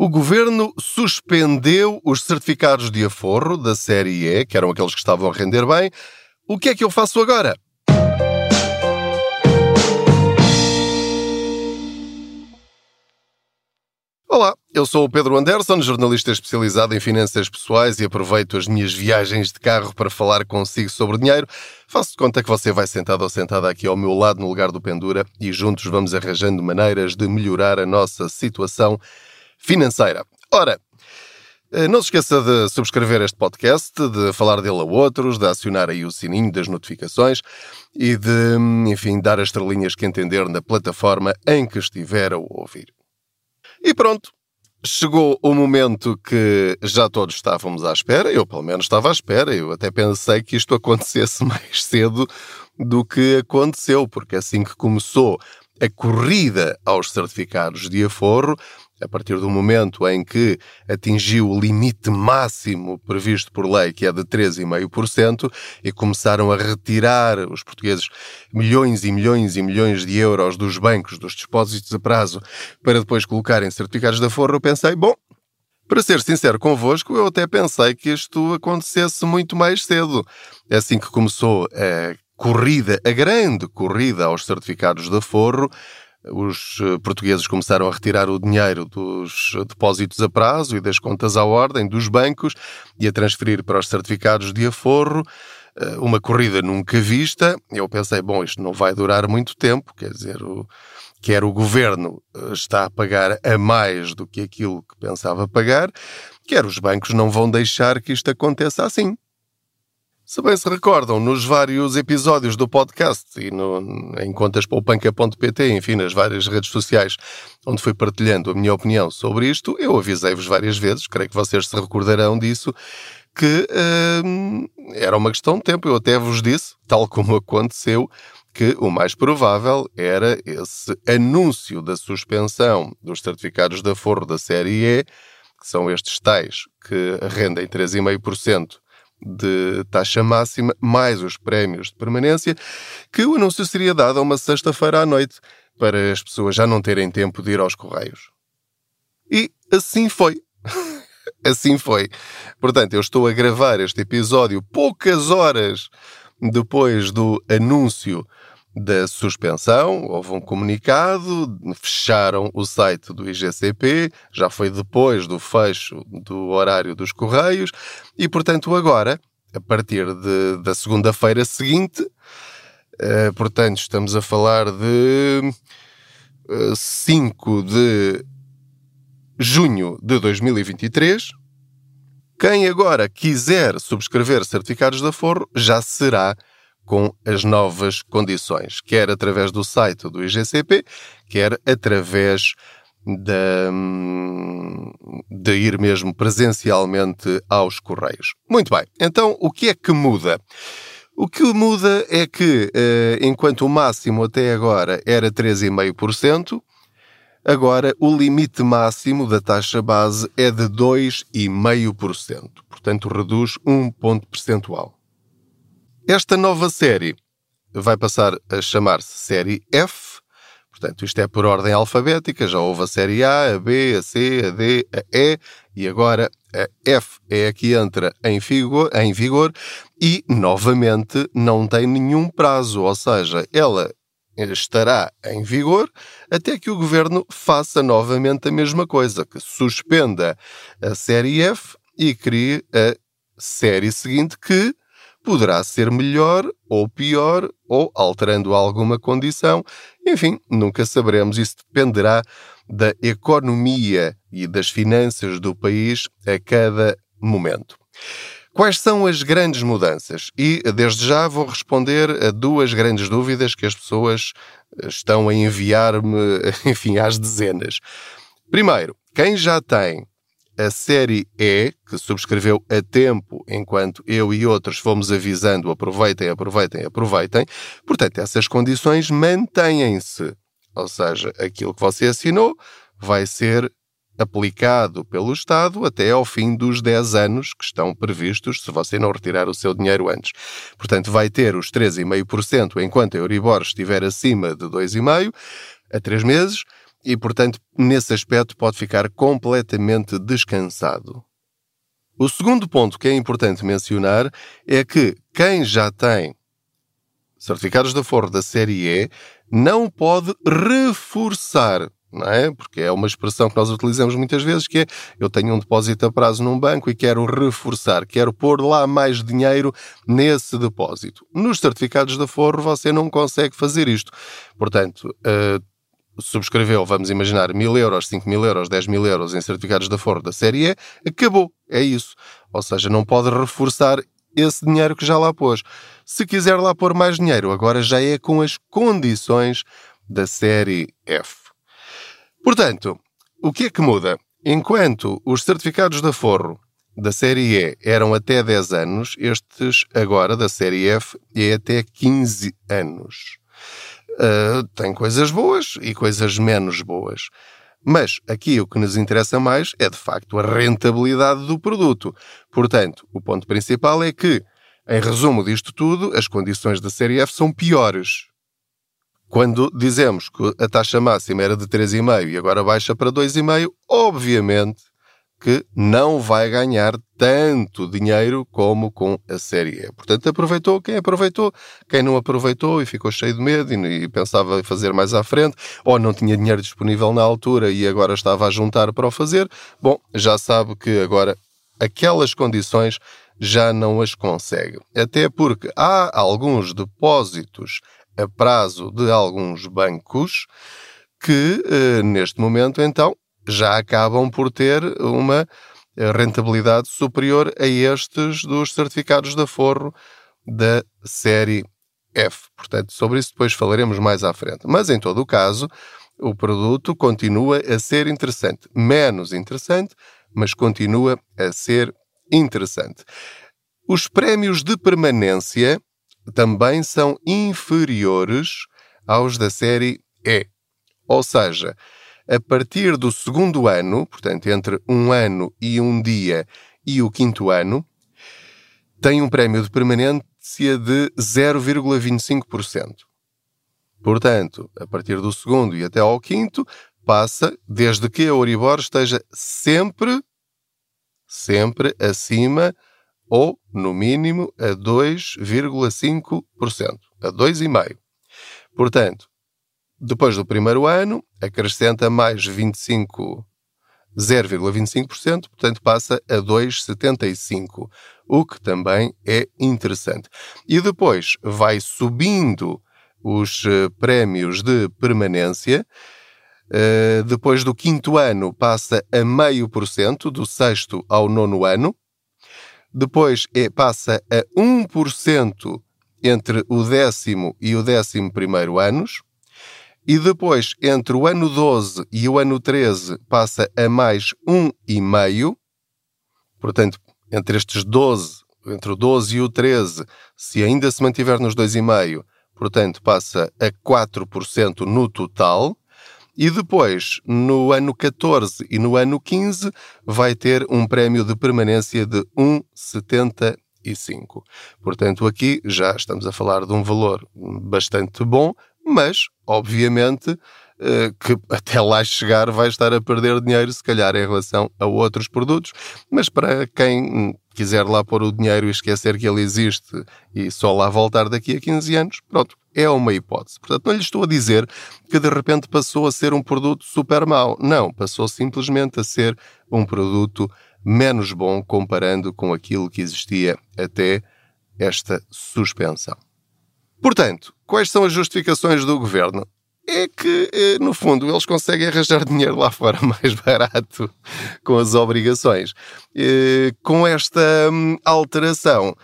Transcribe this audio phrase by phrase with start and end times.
[0.00, 5.28] O governo suspendeu os certificados de aforro da série E, que eram aqueles que estavam
[5.28, 5.90] a render bem.
[6.46, 7.58] O que é que eu faço agora?
[14.28, 18.94] Olá, eu sou o Pedro Anderson, jornalista especializado em finanças pessoais e aproveito as minhas
[18.94, 21.48] viagens de carro para falar consigo sobre dinheiro.
[21.88, 24.70] Faço de conta que você vai sentado ou sentada aqui ao meu lado no lugar
[24.70, 28.96] do Pendura e juntos vamos arranjando maneiras de melhorar a nossa situação
[29.58, 30.24] financeira.
[30.52, 30.80] Ora,
[31.70, 35.90] eh, não se esqueça de subscrever este podcast, de falar dele a outros, de acionar
[35.90, 37.42] aí o sininho das notificações
[37.94, 42.86] e de, enfim, dar as estrelinhas que entender na plataforma em que estiver a ouvir.
[43.84, 44.32] E pronto,
[44.84, 49.54] chegou o momento que já todos estávamos à espera, eu pelo menos estava à espera,
[49.54, 52.26] eu até pensei que isto acontecesse mais cedo
[52.78, 55.38] do que aconteceu, porque assim que começou
[55.80, 58.56] a corrida aos certificados de aforro,
[59.00, 64.12] a partir do momento em que atingiu o limite máximo previsto por lei, que é
[64.12, 65.50] de 3,5%,
[65.82, 68.08] e começaram a retirar os portugueses
[68.52, 72.40] milhões e milhões e milhões de euros dos bancos, dos depósitos a prazo,
[72.82, 75.14] para depois colocarem certificados de aforro, eu pensei, bom,
[75.88, 80.22] para ser sincero convosco, eu até pensei que isto acontecesse muito mais cedo.
[80.68, 85.70] É assim que começou a corrida, a grande corrida aos certificados de aforro,
[86.24, 91.36] os eh, portugueses começaram a retirar o dinheiro dos depósitos a prazo e das contas
[91.36, 92.54] à ordem dos bancos
[92.98, 95.22] e a transferir para os certificados de aforro.
[95.80, 97.56] Eh, uma corrida nunca vista.
[97.70, 100.66] Eu pensei, bom, isto não vai durar muito tempo, quer dizer, o,
[101.22, 105.90] quer o governo eh, está a pagar a mais do que aquilo que pensava pagar,
[106.46, 109.16] quer os bancos não vão deixar que isto aconteça assim.
[110.30, 113.80] Se bem se recordam, nos vários episódios do podcast e no,
[114.20, 117.16] em contaspoupanca.pt, enfim, nas várias redes sociais
[117.66, 121.66] onde fui partilhando a minha opinião sobre isto, eu avisei-vos várias vezes, creio que vocês
[121.66, 122.74] se recordarão disso,
[123.34, 123.66] que
[124.22, 125.88] hum, era uma questão de tempo.
[125.88, 128.06] Eu até vos disse, tal como aconteceu,
[128.52, 134.84] que o mais provável era esse anúncio da suspensão dos certificados de aforro da série
[134.84, 135.04] E,
[135.58, 138.76] que são estes tais que rendem 3,5%
[139.20, 142.54] de taxa máxima, mais os prémios de permanência,
[143.12, 145.40] que o anúncio seria dado a uma sexta-feira à noite,
[145.78, 148.30] para as pessoas já não terem tempo de ir aos correios.
[149.30, 150.40] E assim foi.
[151.44, 152.08] assim foi.
[152.60, 155.88] Portanto, eu estou a gravar este episódio poucas horas
[156.40, 158.26] depois do anúncio
[158.78, 166.04] da suspensão, houve um comunicado, fecharam o site do IGCP, já foi depois do fecho
[166.24, 167.70] do horário dos Correios,
[168.16, 169.20] e portanto agora,
[169.54, 175.52] a partir de, da segunda-feira seguinte, uh, portanto estamos a falar de
[176.48, 178.24] eh, 5 de
[179.38, 181.32] junho de 2023,
[182.40, 186.36] quem agora quiser subscrever certificados de aforro já será
[186.88, 190.82] com as novas condições, quer através do site do IGCP,
[191.28, 192.54] quer através
[193.06, 193.70] de,
[195.30, 198.34] de ir mesmo presencialmente aos Correios.
[198.50, 200.40] Muito bem, então o que é que muda?
[201.14, 206.62] O que muda é que, eh, enquanto o máximo até agora era 3,5%,
[207.44, 212.62] agora o limite máximo da taxa base é de 2,5%.
[212.70, 214.97] Portanto, reduz um ponto percentual.
[216.10, 217.14] Esta nova série
[217.70, 220.20] vai passar a chamar-se Série F.
[220.70, 222.48] Portanto, isto é por ordem alfabética.
[222.48, 225.38] Já houve a Série A, a B, a C, a D, a E
[225.76, 229.52] e agora a F é a que entra em vigor, em vigor
[230.00, 232.84] e, novamente, não tem nenhum prazo.
[232.84, 233.92] Ou seja, ela
[234.34, 235.92] estará em vigor
[236.30, 240.38] até que o governo faça novamente a mesma coisa, que suspenda
[240.80, 242.96] a série F e crie a
[243.36, 244.74] série seguinte que
[245.28, 249.62] poderá ser melhor ou pior, ou alterando alguma condição.
[250.06, 251.36] Enfim, nunca saberemos.
[251.36, 252.22] Isso dependerá
[252.66, 257.76] da economia e das finanças do país a cada momento.
[258.54, 260.30] Quais são as grandes mudanças?
[260.36, 264.32] E desde já vou responder a duas grandes dúvidas que as pessoas
[264.82, 267.80] estão a enviar-me, enfim, às dezenas.
[268.50, 270.06] Primeiro, quem já tem
[270.58, 276.84] a série E, que subscreveu a tempo, enquanto eu e outros fomos avisando aproveitem, aproveitem,
[276.84, 277.46] aproveitem.
[277.86, 280.34] Portanto, essas condições mantêm-se.
[280.74, 282.56] Ou seja, aquilo que você assinou
[283.00, 283.72] vai ser
[284.18, 289.12] aplicado pelo Estado até ao fim dos 10 anos que estão previstos, se você não
[289.12, 290.32] retirar o seu dinheiro antes.
[290.76, 295.32] Portanto, vai ter os 3,5% enquanto a Euribor estiver acima de 2,5%
[295.92, 296.64] a 3 meses
[297.04, 301.24] e, portanto, nesse aspecto pode ficar completamente descansado.
[302.18, 304.30] O segundo ponto que é importante mencionar
[304.66, 306.34] é que quem já tem
[307.38, 309.10] certificados de aforro da série E
[309.50, 312.50] não pode reforçar não é?
[312.52, 314.86] Porque é uma expressão que nós utilizamos muitas vezes que é
[315.20, 319.22] eu tenho um depósito a prazo num banco e quero reforçar, quero pôr lá mais
[319.22, 319.72] dinheiro
[320.06, 321.26] nesse depósito.
[321.34, 324.10] Nos certificados de aforro você não consegue fazer isto.
[324.56, 325.62] Portanto, uh,
[326.20, 330.22] subscreveu, vamos imaginar, mil euros, cinco mil euros, dez mil euros em certificados de aforro
[330.22, 330.76] da série E,
[331.08, 331.52] acabou.
[331.70, 332.14] É isso.
[332.52, 333.98] Ou seja, não pode reforçar
[334.36, 335.62] esse dinheiro que já lá pôs.
[336.04, 339.64] Se quiser lá pôr mais dinheiro, agora já é com as condições
[340.08, 341.50] da série F.
[342.42, 342.98] Portanto,
[343.42, 344.18] o que é que muda?
[344.44, 346.58] Enquanto os certificados de aforro
[346.96, 352.54] da série E eram até 10 anos, estes agora da série F é até 15
[352.68, 353.38] anos.
[354.18, 357.28] Uh, tem coisas boas e coisas menos boas.
[357.84, 362.14] Mas aqui o que nos interessa mais é de facto a rentabilidade do produto.
[362.50, 364.42] Portanto, o ponto principal é que,
[364.88, 368.26] em resumo disto tudo, as condições da série F são piores.
[369.28, 374.82] Quando dizemos que a taxa máxima era de 3,5 e agora baixa para 2,5, obviamente
[375.40, 379.92] que não vai ganhar tanto dinheiro como com a série E.
[379.92, 381.52] Portanto, aproveitou quem aproveitou,
[381.88, 385.98] quem não aproveitou e ficou cheio de medo e, pensava fazer mais à frente, ou
[385.98, 389.48] não tinha dinheiro disponível na altura e agora estava a juntar para o fazer,
[389.80, 391.36] bom, já sabe que agora
[391.78, 392.98] aquelas condições
[393.40, 394.78] já não as consegue.
[394.96, 397.80] Até porque há alguns depósitos
[398.16, 400.46] a prazo de alguns bancos
[401.20, 403.14] que, eh, neste momento, então,
[403.48, 405.46] já acabam por ter uma
[405.96, 409.92] eh, rentabilidade superior a estes dos certificados de aforro
[410.46, 411.64] da série
[412.14, 412.48] F.
[412.56, 414.66] Portanto, sobre isso depois falaremos mais à frente.
[414.66, 415.68] Mas, em todo o caso,
[416.18, 418.68] o produto continua a ser interessante.
[418.74, 419.94] Menos interessante,
[420.34, 421.94] mas continua a ser
[422.32, 423.04] interessante.
[423.88, 425.80] Os prémios de permanência
[426.34, 428.66] também são inferiores
[429.06, 430.46] aos da série E.
[431.08, 431.74] Ou seja,
[432.28, 436.46] a partir do segundo ano, portanto, entre um ano e um dia
[436.86, 437.84] e o quinto ano,
[439.00, 442.94] tem um prémio de permanência de 0,25%.
[444.02, 446.66] Portanto, a partir do segundo e até ao quinto,
[447.04, 450.22] passa desde que a Euribor esteja sempre,
[451.26, 452.74] sempre acima
[453.28, 457.96] ou, no mínimo, a 2,5%, a 2,5%.
[458.76, 459.27] Portanto,
[460.00, 463.44] depois do primeiro ano, acrescenta mais 25,
[464.16, 467.88] 0,25%, portanto passa a 2,75%,
[468.26, 470.28] o que também é interessante.
[470.66, 472.80] E depois vai subindo
[473.22, 475.84] os eh, prémios de permanência.
[476.70, 481.96] Uh, depois do quinto ano passa a meio por cento, do sexto ao nono ano,
[482.92, 485.80] depois é, passa a 1%
[486.22, 489.22] entre o décimo e o décimo primeiro anos,
[490.08, 495.54] e depois entre o ano 12 e o ano 13 passa a mais 1,5%,
[496.58, 496.98] portanto,
[497.30, 498.38] entre estes 12,
[498.68, 502.24] entre o 12 e o 13, se ainda se mantiver nos 2,5%,
[502.54, 505.76] portanto, passa a 4% no total,
[506.34, 509.70] e depois, no ano 14 e no ano 15,
[510.06, 514.42] vai ter um prémio de permanência de 1,75.
[514.82, 518.54] Portanto, aqui já estamos a falar de um valor bastante bom,
[518.88, 520.38] mas, obviamente,
[520.80, 524.86] eh, que até lá chegar vai estar a perder dinheiro, se calhar, em relação a
[524.86, 525.72] outros produtos.
[526.10, 530.72] Mas para quem quiser lá pôr o dinheiro e esquecer que ele existe e só
[530.72, 533.58] lá voltar daqui a 15 anos, pronto, é uma hipótese.
[533.58, 534.68] Portanto, não lhe estou a dizer
[535.10, 537.58] que de repente passou a ser um produto super mau.
[537.60, 539.36] Não, passou simplesmente a ser
[539.72, 540.48] um produto
[540.84, 544.22] menos bom comparando com aquilo que existia até
[544.78, 546.16] esta suspensão.
[547.00, 549.46] Portanto, quais são as justificações do governo?
[549.86, 554.10] É que, eh, no fundo, eles conseguem arranjar dinheiro lá fora mais barato
[554.62, 555.72] com as obrigações.
[556.14, 557.40] Eh, com esta
[557.72, 558.94] hum, alteração,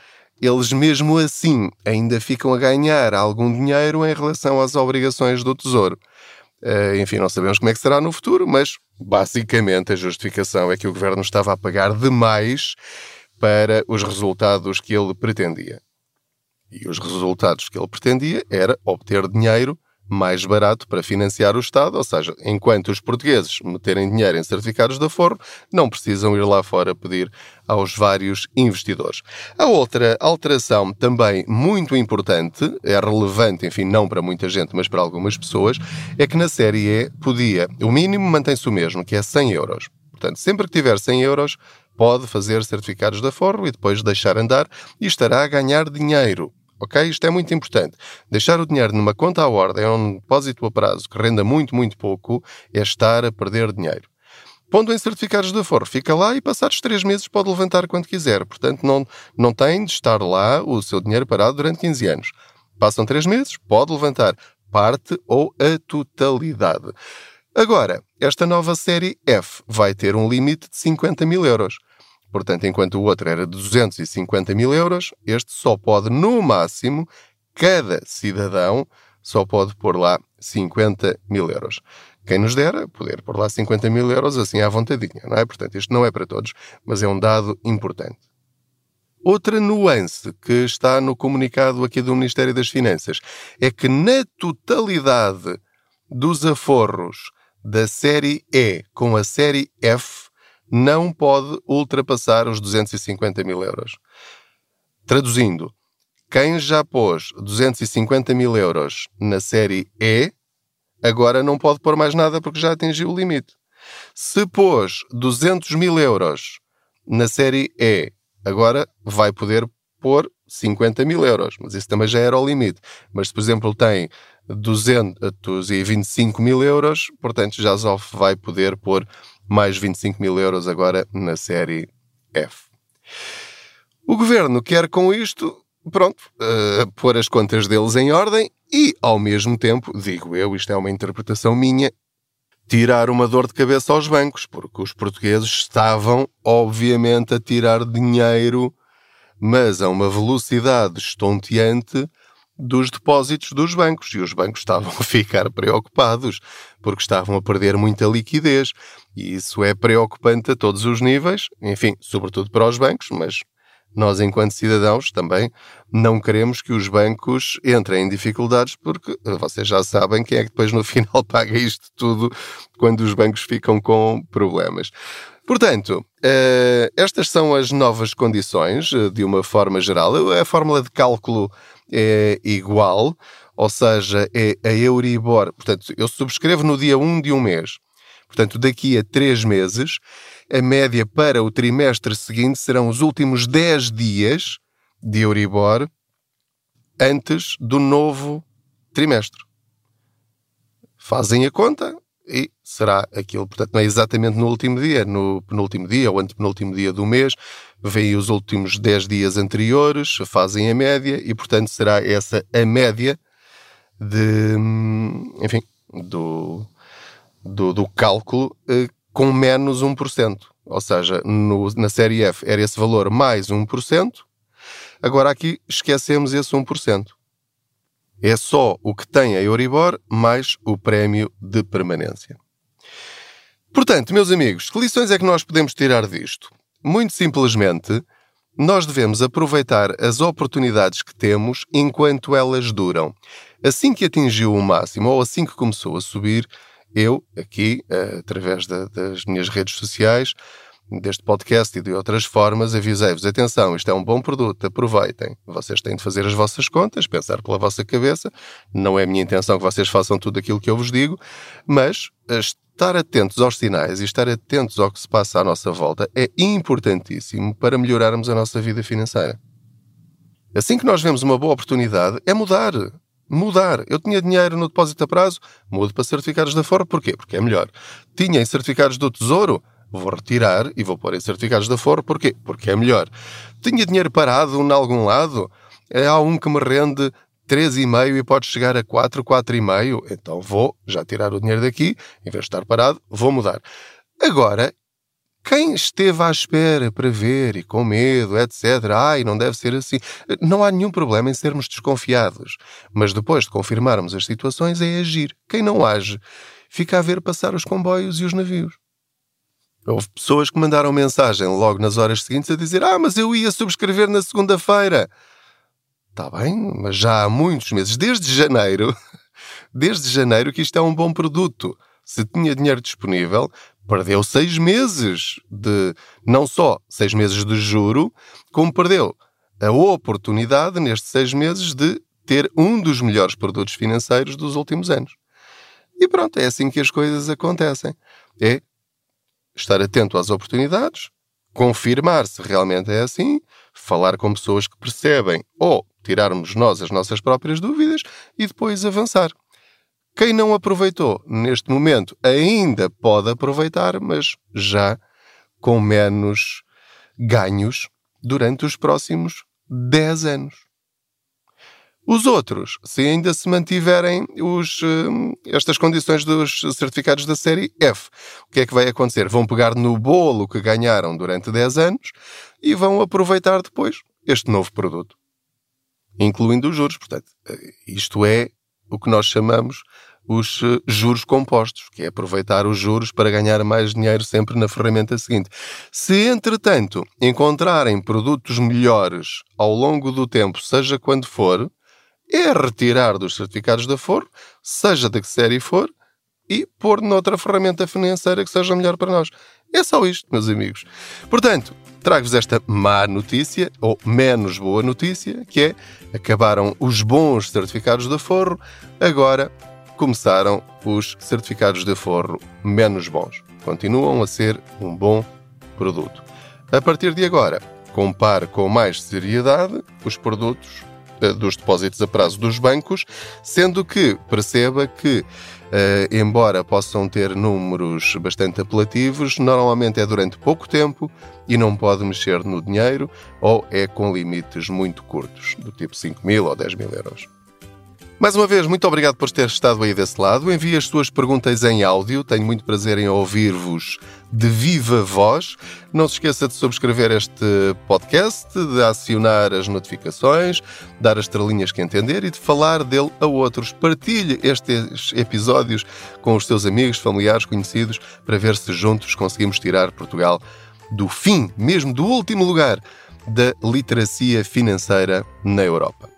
[0.40, 5.98] eles mesmo assim ainda ficam a ganhar algum dinheiro em relação às obrigações do Tesouro.
[6.62, 10.76] Uh, enfim, não sabemos como é que será no futuro, mas basicamente a justificação é
[10.76, 12.74] que o governo estava a pagar demais
[13.38, 15.80] para os resultados que ele pretendia.
[16.74, 19.78] E os resultados que ele pretendia era obter dinheiro
[20.08, 24.98] mais barato para financiar o Estado, ou seja, enquanto os portugueses meterem dinheiro em certificados
[24.98, 25.38] de aforro,
[25.72, 27.30] não precisam ir lá fora pedir
[27.66, 29.22] aos vários investidores.
[29.58, 35.00] A outra alteração também muito importante, é relevante, enfim, não para muita gente, mas para
[35.00, 35.78] algumas pessoas,
[36.18, 39.88] é que na série E podia, o mínimo mantém-se o mesmo, que é 100 euros.
[40.10, 41.56] Portanto, sempre que tiver 100 euros,
[41.96, 44.68] pode fazer certificados de aforro e depois deixar andar
[45.00, 46.52] e estará a ganhar dinheiro.
[46.80, 47.02] Ok?
[47.02, 47.96] Isto é muito importante.
[48.30, 51.74] Deixar o dinheiro numa conta à ordem ou num depósito a prazo que renda muito,
[51.74, 54.08] muito pouco é estar a perder dinheiro.
[54.70, 58.44] Pondo em certificados de aforro, fica lá e passados três meses pode levantar quando quiser.
[58.44, 59.06] Portanto, não,
[59.38, 62.32] não tem de estar lá o seu dinheiro parado durante 15 anos.
[62.78, 64.34] Passam três meses, pode levantar
[64.72, 66.90] parte ou a totalidade.
[67.54, 71.76] Agora, esta nova série F vai ter um limite de 50 mil euros.
[72.34, 77.08] Portanto, enquanto o outro era de 250 mil euros, este só pode, no máximo,
[77.54, 78.84] cada cidadão
[79.22, 81.80] só pode pôr lá 50 mil euros.
[82.26, 85.46] Quem nos dera poder pôr lá 50 mil euros assim à vontadinha, não é?
[85.46, 88.18] Portanto, isto não é para todos, mas é um dado importante.
[89.24, 93.20] Outra nuance que está no comunicado aqui do Ministério das Finanças
[93.60, 95.56] é que na totalidade
[96.10, 97.30] dos aforros
[97.64, 100.23] da série E com a série F
[100.74, 103.96] não pode ultrapassar os 250 mil euros.
[105.06, 105.72] Traduzindo,
[106.28, 110.32] quem já pôs 250 mil euros na série E,
[111.00, 113.54] agora não pode pôr mais nada porque já atingiu o limite.
[114.16, 116.58] Se pôs 200 mil euros
[117.06, 118.10] na série E,
[118.44, 119.64] agora vai poder
[120.00, 122.80] pôr 50 mil euros, mas isso também já era o limite.
[123.12, 124.08] Mas se, por exemplo, tem
[124.48, 129.06] 225 mil euros, portanto já só vai poder pôr
[129.48, 131.88] mais 25 mil euros agora na série
[132.32, 132.64] F.
[134.06, 135.56] O governo quer com isto,
[135.90, 140.72] pronto, uh, pôr as contas deles em ordem e, ao mesmo tempo, digo eu, isto
[140.72, 141.90] é uma interpretação minha,
[142.68, 148.74] tirar uma dor de cabeça aos bancos, porque os portugueses estavam, obviamente, a tirar dinheiro,
[149.40, 152.08] mas a uma velocidade estonteante
[152.58, 156.40] dos depósitos dos bancos e os bancos estavam a ficar preocupados
[156.82, 158.72] porque estavam a perder muita liquidez
[159.16, 163.40] e isso é preocupante a todos os níveis, enfim, sobretudo para os bancos, mas
[163.94, 165.50] nós, enquanto cidadãos, também
[165.92, 170.48] não queremos que os bancos entrem em dificuldades, porque vocês já sabem quem é que
[170.48, 172.30] depois no final paga isto tudo
[172.76, 174.90] quando os bancos ficam com problemas.
[175.46, 180.32] Portanto, eh, estas são as novas condições, eh, de uma forma geral.
[180.32, 181.50] A fórmula de cálculo
[181.92, 183.16] é igual,
[183.56, 185.52] ou seja, é a Euribor.
[185.52, 187.78] Portanto, eu subscrevo no dia 1 de um mês.
[188.26, 189.98] Portanto, daqui a 3 meses,
[190.52, 194.58] a média para o trimestre seguinte serão os últimos 10 dias
[195.02, 195.88] de Euribor
[197.00, 198.42] antes do novo
[198.92, 199.42] trimestre.
[200.96, 203.46] Fazem a conta e será aquilo.
[203.46, 207.34] Portanto, não é exatamente no último dia, no penúltimo dia ou antepenúltimo dia do mês,
[207.84, 213.18] vêm os últimos 10 dias anteriores, fazem a média e, portanto, será essa a média
[214.00, 214.56] de,
[215.42, 215.62] enfim,
[215.92, 216.66] do,
[217.44, 220.38] do, do cálculo eh, com menos 1%.
[220.64, 224.12] Ou seja, no, na série F era esse valor mais 1%,
[225.02, 227.08] agora aqui esquecemos esse 1%.
[228.22, 232.38] É só o que tem a Euribor mais o prémio de permanência.
[233.74, 236.48] Portanto, meus amigos, que lições é que nós podemos tirar disto?
[236.86, 238.02] Muito simplesmente,
[238.58, 243.14] nós devemos aproveitar as oportunidades que temos enquanto elas duram.
[243.64, 246.46] Assim que atingiu o máximo ou assim que começou a subir,
[246.94, 250.34] eu, aqui, eh, através das minhas redes sociais,
[250.90, 255.36] deste podcast e de outras formas, avisei-vos: atenção, isto é um bom produto, aproveitem.
[255.46, 258.30] Vocês têm de fazer as vossas contas, pensar pela vossa cabeça.
[258.72, 261.18] Não é a minha intenção que vocês façam tudo aquilo que eu vos digo,
[261.66, 266.08] mas estar atentos aos sinais e estar atentos ao que se passa à nossa volta
[266.14, 269.38] é importantíssimo para melhorarmos a nossa vida financeira.
[270.54, 272.72] Assim que nós vemos uma boa oportunidade, é mudar.
[273.28, 273.84] Mudar.
[273.88, 276.84] Eu tinha dinheiro no depósito a prazo, mudo para certificados da Fora.
[276.86, 277.16] Porquê?
[277.16, 277.68] Porque é melhor.
[278.14, 279.62] Tinha em certificados do Tesouro,
[280.00, 282.02] vou retirar e vou pôr em certificados da Fora.
[282.02, 282.34] Porquê?
[282.44, 283.08] Porque é melhor.
[283.62, 285.50] Tinha dinheiro parado em algum lado,
[285.90, 287.12] é, há um que me rende
[287.48, 292.30] 3,5 e pode chegar a 4, 4,5, então vou já tirar o dinheiro daqui, em
[292.30, 293.60] vez de estar parado, vou mudar.
[294.20, 294.72] Agora,
[295.44, 299.98] quem esteve à espera para ver e com medo, etc., ai, não deve ser assim,
[300.40, 302.56] não há nenhum problema em sermos desconfiados.
[302.94, 305.36] Mas depois de confirmarmos as situações, é agir.
[305.46, 306.18] Quem não age,
[306.70, 308.74] fica a ver passar os comboios e os navios.
[309.86, 313.50] Houve pessoas que mandaram mensagem logo nas horas seguintes a dizer: Ah, mas eu ia
[313.50, 315.10] subscrever na segunda-feira.
[316.10, 318.96] Está bem, mas já há muitos meses, desde janeiro,
[319.74, 321.76] desde janeiro que isto é um bom produto.
[322.04, 323.50] Se tinha dinheiro disponível,
[323.88, 325.94] perdeu seis meses de.
[326.26, 328.12] não só seis meses de juro,
[328.52, 329.14] como perdeu
[329.60, 335.14] a oportunidade nestes seis meses de ter um dos melhores produtos financeiros dos últimos anos.
[335.96, 337.94] E pronto, é assim que as coisas acontecem.
[338.40, 338.60] É
[339.54, 341.10] estar atento às oportunidades,
[341.52, 343.40] confirmar se realmente é assim,
[343.72, 348.02] falar com pessoas que percebem ou tirarmos nós as nossas próprias dúvidas
[348.38, 349.30] e depois avançar.
[350.16, 354.98] Quem não aproveitou neste momento ainda pode aproveitar, mas já
[355.60, 356.62] com menos
[357.18, 357.88] ganhos
[358.22, 360.54] durante os próximos 10 anos.
[362.06, 368.10] Os outros, se ainda se mantiverem os, hum, estas condições dos certificados da série F,
[368.46, 369.26] o que é que vai acontecer?
[369.26, 372.12] Vão pegar no bolo que ganharam durante 10 anos
[372.62, 375.16] e vão aproveitar depois este novo produto,
[376.18, 376.98] incluindo os juros.
[376.98, 377.24] Portanto,
[377.86, 378.48] isto é
[378.90, 379.82] o que nós chamamos
[380.26, 384.68] os eh, juros compostos, que é aproveitar os juros para ganhar mais dinheiro sempre na
[384.68, 385.50] ferramenta seguinte.
[385.92, 391.70] Se, entretanto, encontrarem produtos melhores ao longo do tempo, seja quando for,
[392.30, 394.28] é retirar dos certificados da Forro,
[394.62, 395.90] seja de que série for,
[396.48, 399.30] e pôr noutra ferramenta financeira que seja melhor para nós.
[399.72, 400.84] É só isto, meus amigos.
[401.30, 405.74] Portanto, trago-vos esta má notícia, ou menos boa notícia, que é
[406.14, 408.60] acabaram os bons certificados da Forro,
[409.00, 409.50] agora
[409.96, 413.42] começaram os certificados de forro menos bons.
[413.64, 415.24] Continuam a ser um bom
[415.78, 416.22] produto.
[416.70, 417.60] A partir de agora,
[417.92, 420.84] compare com mais seriedade os produtos
[421.38, 423.04] dos depósitos a prazo dos bancos,
[423.42, 425.24] sendo que perceba que,
[425.72, 431.10] eh, embora possam ter números bastante apelativos, normalmente é durante pouco tempo
[431.48, 436.26] e não pode mexer no dinheiro ou é com limites muito curtos, do tipo 5
[436.26, 437.28] mil ou 10 mil euros.
[438.24, 440.50] Mais uma vez, muito obrigado por ter estado aí desse lado.
[440.50, 442.24] Envie as suas perguntas em áudio.
[442.24, 443.98] Tenho muito prazer em ouvir-vos
[444.32, 445.56] de viva voz.
[445.92, 447.44] Não se esqueça de subscrever este
[447.86, 450.62] podcast, de acionar as notificações,
[450.98, 453.72] dar as estrelinhas que entender e de falar dele a outros.
[453.72, 455.84] Partilhe estes episódios
[456.22, 460.40] com os seus amigos, familiares, conhecidos, para ver se juntos conseguimos tirar Portugal
[460.90, 462.80] do fim, mesmo do último lugar,
[463.26, 466.13] da literacia financeira na Europa.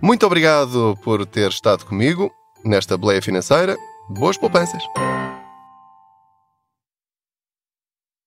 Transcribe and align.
Muito 0.00 0.26
obrigado 0.26 0.96
por 1.02 1.26
ter 1.26 1.48
estado 1.50 1.84
comigo 1.84 2.30
nesta 2.64 2.96
boleia 2.96 3.20
financeira. 3.20 3.76
Boas 4.08 4.36
poupanças! 4.36 4.82